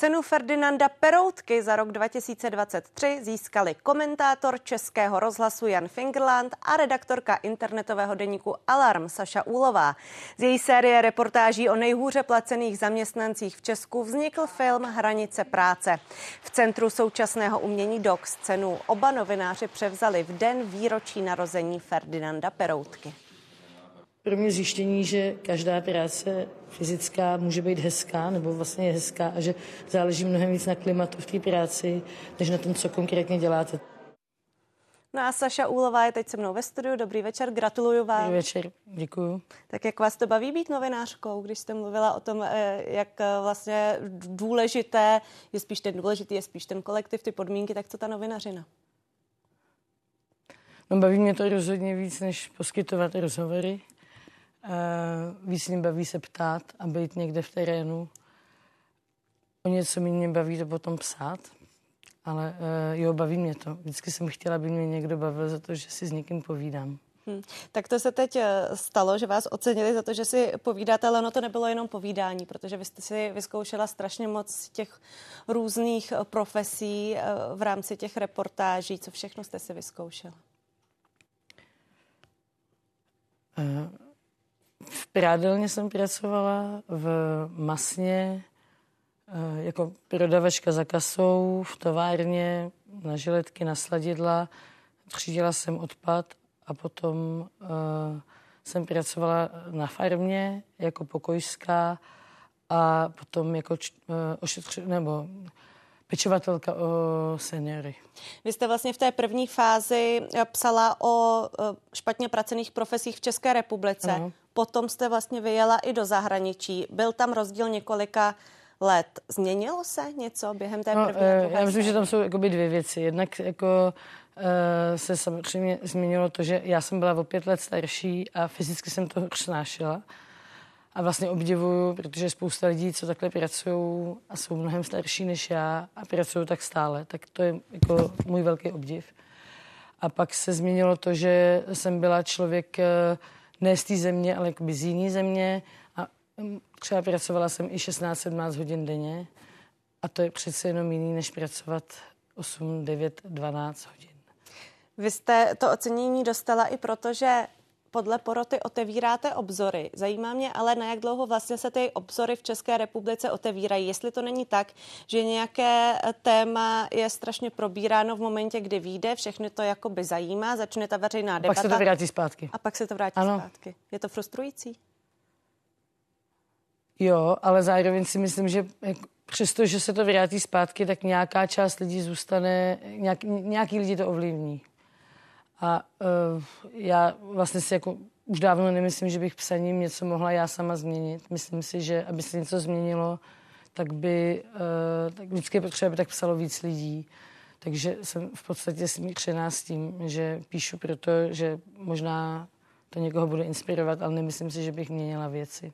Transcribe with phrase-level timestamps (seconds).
[0.00, 8.14] Cenu Ferdinanda Peroutky za rok 2023 získali komentátor Českého rozhlasu Jan Fingerland a redaktorka internetového
[8.14, 9.96] deníku Alarm Saša Úlová.
[10.36, 15.98] Z její série reportáží o nejhůře placených zaměstnancích v Česku vznikl film Hranice práce.
[16.42, 23.14] V Centru současného umění DOX cenu oba novináři převzali v den výročí narození Ferdinanda Peroutky
[24.28, 29.40] pro mě zjištění, že každá práce fyzická může být hezká, nebo vlastně je hezká a
[29.40, 29.54] že
[29.90, 32.02] záleží mnohem víc na klimatu v té práci,
[32.40, 33.80] než na tom, co konkrétně děláte.
[35.14, 36.96] No a Saša Úlová je teď se mnou ve studiu.
[36.96, 38.22] Dobrý večer, gratuluju vám.
[38.22, 39.42] Dobrý večer, děkuju.
[39.68, 43.24] Tak jak vás to baví být novinářkou, když jste mluvila o tom, eh, jak eh,
[43.42, 45.20] vlastně důležité
[45.52, 48.64] je spíš ten důležitý, je spíš ten kolektiv, ty podmínky, tak co ta novinařina?
[50.90, 53.80] No baví mě to rozhodně víc, než poskytovat rozhovory.
[54.64, 54.70] Eh,
[55.44, 58.08] víc mě baví se ptát a být někde v terénu.
[59.62, 61.40] O něco mi mě baví to potom psát,
[62.24, 63.74] ale uh, jo, baví mě to.
[63.74, 66.98] Vždycky jsem chtěla, aby mě někdo bavil za to, že si s někým povídám.
[67.26, 67.42] Hmm.
[67.72, 71.18] Tak to se teď eh, stalo, že vás ocenili za to, že si povídáte, ale
[71.18, 75.00] ono to nebylo jenom povídání, protože vy jste si vyzkoušela strašně moc těch
[75.48, 77.16] různých profesí
[77.54, 78.98] v rámci těch reportáží.
[78.98, 80.34] Co všechno jste si vyzkoušela?
[83.58, 84.07] Uh
[85.12, 87.08] prádelně jsem pracovala, v
[87.56, 88.44] masně,
[89.28, 92.70] eh, jako prodavačka za kasou, v továrně,
[93.02, 94.48] na žiletky, na sladidla.
[95.08, 96.34] Třídila jsem odpad
[96.66, 97.16] a potom
[97.60, 97.68] uh,
[98.64, 101.98] jsem pracovala na farmě jako pokojská
[102.68, 105.26] a potom jako uh, ošetř, nebo
[106.06, 107.94] pečovatelka o seniory.
[108.44, 110.20] Vy jste vlastně v té první fázi
[110.52, 111.42] psala o
[111.94, 114.10] špatně pracených profesích v České republice.
[114.10, 116.86] Ano potom jste vlastně vyjela i do zahraničí.
[116.90, 118.34] Byl tam rozdíl několika
[118.80, 119.20] let.
[119.28, 122.68] Změnilo se něco během té no, první uh, Já myslím, že tam jsou jakoby dvě
[122.68, 123.00] věci.
[123.00, 123.94] Jednak jako
[124.36, 124.42] uh,
[124.96, 129.06] se samozřejmě změnilo to, že já jsem byla o pět let starší a fyzicky jsem
[129.06, 130.02] to snášela.
[130.94, 135.88] A vlastně obdivuju, protože spousta lidí, co takhle pracují a jsou mnohem starší než já
[135.96, 139.04] a pracují tak stále, tak to je jako můj velký obdiv.
[140.00, 143.18] A pak se změnilo to, že jsem byla člověk, uh,
[143.60, 145.62] ne z té země, ale jakoby z jiné země.
[145.96, 149.26] A mm, třeba pracovala jsem i 16-17 hodin denně.
[150.02, 151.84] A to je přece jenom jiný, než pracovat
[152.34, 154.10] 8, 9, 12 hodin.
[154.98, 157.46] Vy jste to ocenění dostala i proto, že
[157.90, 159.90] podle poroty otevíráte obzory.
[159.92, 163.86] Zajímá mě ale, na jak dlouho vlastně se ty obzory v České republice otevírají.
[163.86, 164.72] Jestli to není tak,
[165.06, 170.88] že nějaké téma je strašně probíráno v momentě, kdy vyjde, všechny to jakoby zajímá, začne
[170.88, 171.60] ta veřejná debata.
[171.60, 172.50] A pak se to vrátí zpátky.
[172.52, 173.38] A pak se to vrátí ano.
[173.38, 173.74] zpátky.
[173.92, 174.76] Je to frustrující?
[176.98, 178.66] Jo, ale zároveň si myslím, že
[179.26, 184.08] přesto, že se to vrátí zpátky, tak nějaká část lidí zůstane, nějak, nějaký lidi to
[184.08, 184.62] ovlivní.
[185.60, 185.84] A
[186.36, 186.42] uh,
[186.74, 187.96] já vlastně si jako
[188.26, 191.30] už dávno nemyslím, že bych psaním něco mohla já sama změnit.
[191.30, 193.18] Myslím si, že aby se něco změnilo,
[193.74, 197.06] tak by uh, tak vždycky potřeba, aby tak psalo víc lidí.
[197.58, 202.48] Takže jsem v podstatě smířená s tím, že píšu proto, že možná
[202.90, 205.72] to někoho bude inspirovat, ale nemyslím si, že bych měnila věci.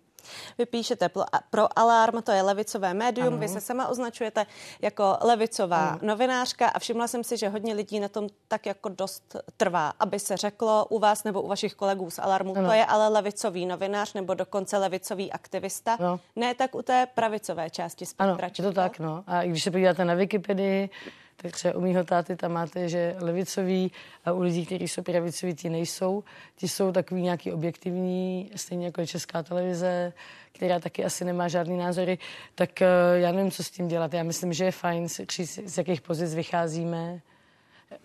[0.58, 1.10] Vy píšete
[1.50, 3.38] pro Alarm, to je levicové médium, ano.
[3.38, 4.46] vy se sama označujete
[4.82, 5.98] jako levicová ano.
[6.02, 10.18] novinářka a všimla jsem si, že hodně lidí na tom tak jako dost trvá, aby
[10.18, 12.68] se řeklo u vás nebo u vašich kolegů z Alarmu, ano.
[12.68, 15.94] to je ale levicový novinář nebo dokonce levicový aktivista.
[15.94, 16.20] Ano.
[16.36, 18.46] Ne tak u té pravicové části spektra.
[18.46, 19.24] Ano, je to tak, no.
[19.26, 20.90] A když se podíváte na Wikipedii,
[21.36, 23.92] tak třeba u mýho táty tam máte, že levicový
[24.24, 26.24] a u lidí, kteří jsou pravicoví, ti nejsou.
[26.56, 30.12] Ti jsou takový nějaký objektivní, stejně jako je česká televize,
[30.52, 32.18] která taky asi nemá žádný názory.
[32.54, 34.14] Tak eh, já nevím, co s tím dělat.
[34.14, 37.20] Já myslím, že je fajn říct, z jakých pozic vycházíme.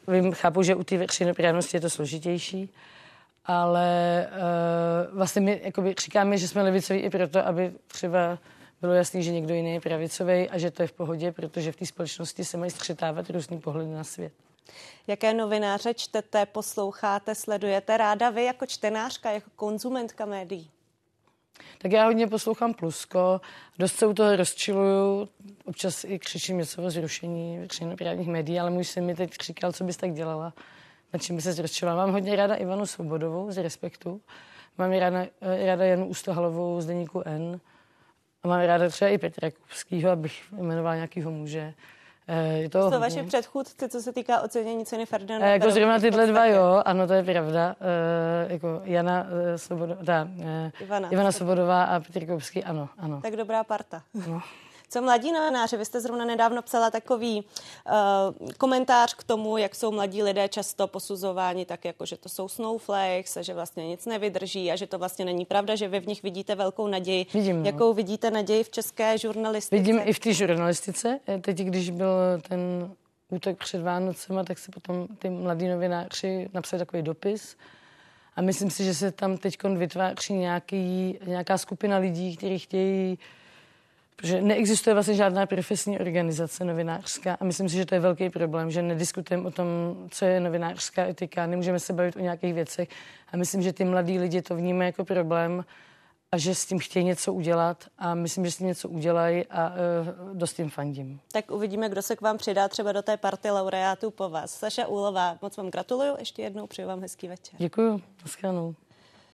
[0.07, 2.69] Vím, chápu, že u té veřejnoprávnosti je to složitější,
[3.45, 8.38] ale uh, vlastně my jakoby, říkáme, že jsme levicoví i proto, aby třeba
[8.81, 11.75] bylo jasné, že někdo jiný je pravicový a že to je v pohodě, protože v
[11.75, 14.33] té společnosti se mají střetávat různý pohledy na svět.
[15.07, 20.71] Jaké novináře čtete, posloucháte, sledujete ráda vy jako čtenářka, jako konzumentka médií?
[21.77, 23.41] Tak já hodně poslouchám Plusko,
[23.79, 25.29] dost se u toho rozčiluju,
[25.65, 29.83] občas i křičím něco o zrušení veřejnoprávních médií, ale můj syn mi teď říkal, co
[29.83, 30.53] bys tak dělala,
[31.13, 32.05] na čím by se rozčilovala.
[32.05, 34.21] Mám hodně ráda Ivanu Svobodovou z Respektu,
[34.77, 35.25] mám ráda,
[35.65, 37.59] ráda Janu Ústohalovou z Deníku N,
[38.44, 41.74] a mám ráda třeba i Petra Kupskýho, abych jmenoval nějakého muže.
[42.27, 45.45] Eh, je to, to vaši předchůdci, co se týká ocenění ceny Ferdinanda?
[45.45, 47.75] E, jako zrovna tyhle dva, jo, ano, to je pravda.
[47.81, 53.21] E, jako Jana Svobodová, ta, e, Ivana, Ivana Svobodová a Petr Koupský, ano, ano.
[53.21, 54.01] Tak dobrá parta.
[54.27, 54.41] No.
[54.89, 55.77] Co mladí novináři?
[55.77, 60.88] Vy jste zrovna nedávno psala takový uh, komentář k tomu, jak jsou mladí lidé často
[60.88, 65.00] posuzováni tak, jako že to jsou snowflakes a že vlastně nic nevydrží a že to
[65.00, 67.25] vlastně není pravda, že vy v nich vidíte velkou naději.
[67.33, 67.65] Vidím, no.
[67.65, 69.75] Jakou vidíte naději v české žurnalistice?
[69.75, 71.19] Vidím i v té žurnalistice.
[71.41, 72.15] Teď, když byl
[72.47, 72.91] ten
[73.30, 77.57] útok před Vánocema, tak se potom ty mladí novináři napsali takový dopis.
[78.36, 83.19] A myslím si, že se tam teď vytváří nějaký, nějaká skupina lidí, kteří chtějí
[84.19, 88.71] Protože neexistuje vlastně žádná profesní organizace novinářská a myslím si, že to je velký problém,
[88.71, 89.68] že nediskutujeme o tom,
[90.10, 92.89] co je novinářská etika, nemůžeme se bavit o nějakých věcech
[93.31, 95.66] a myslím, že ty mladí lidi to vnímají jako problém
[96.31, 99.69] a že s tím chtějí něco udělat a myslím, že s tím něco udělají a
[99.69, 101.19] uh, dost jim fandím.
[101.31, 104.51] Tak uvidíme, kdo se k vám přidá třeba do té party laureátů po vás.
[104.51, 107.56] Saša Úlová, moc vám gratuluju, ještě jednou přeju vám hezký večer.
[107.57, 108.75] Děkuji, naschledanou.